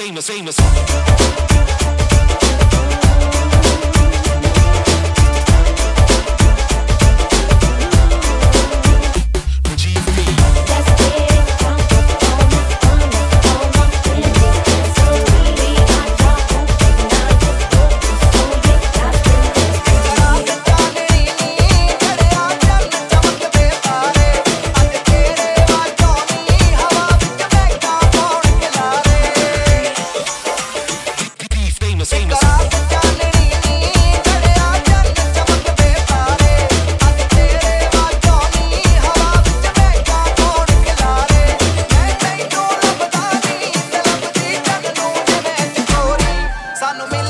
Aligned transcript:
famous, 0.00 0.26
famous. 0.30 1.99
no 46.94 47.06
me 47.06 47.29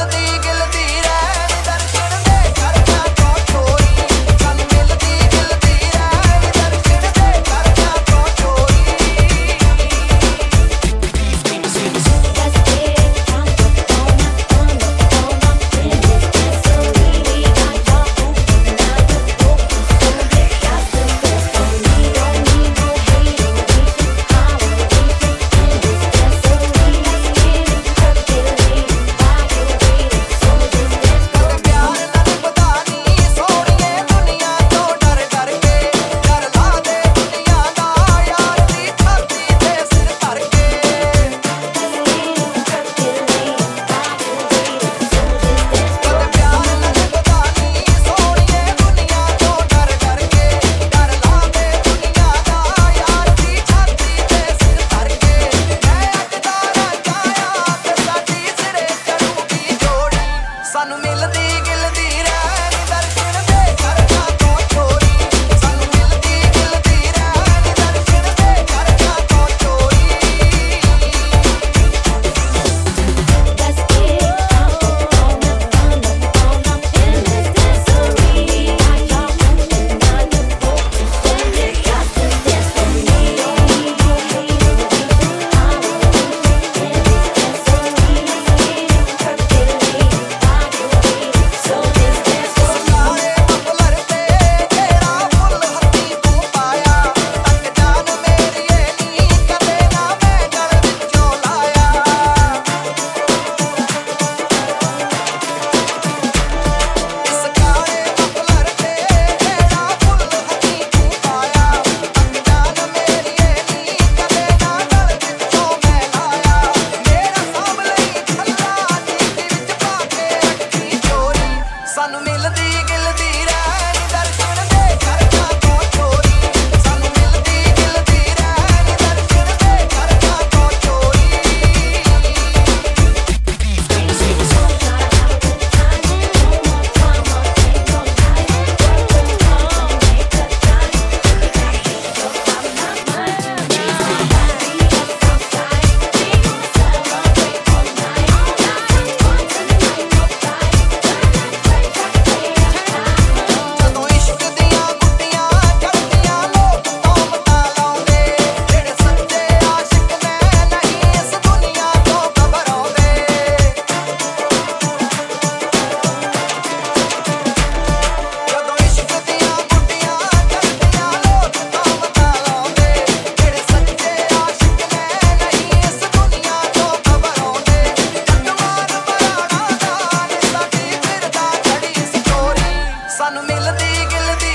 മിലതി 183.50 183.92
ഗിലതി 184.12 184.54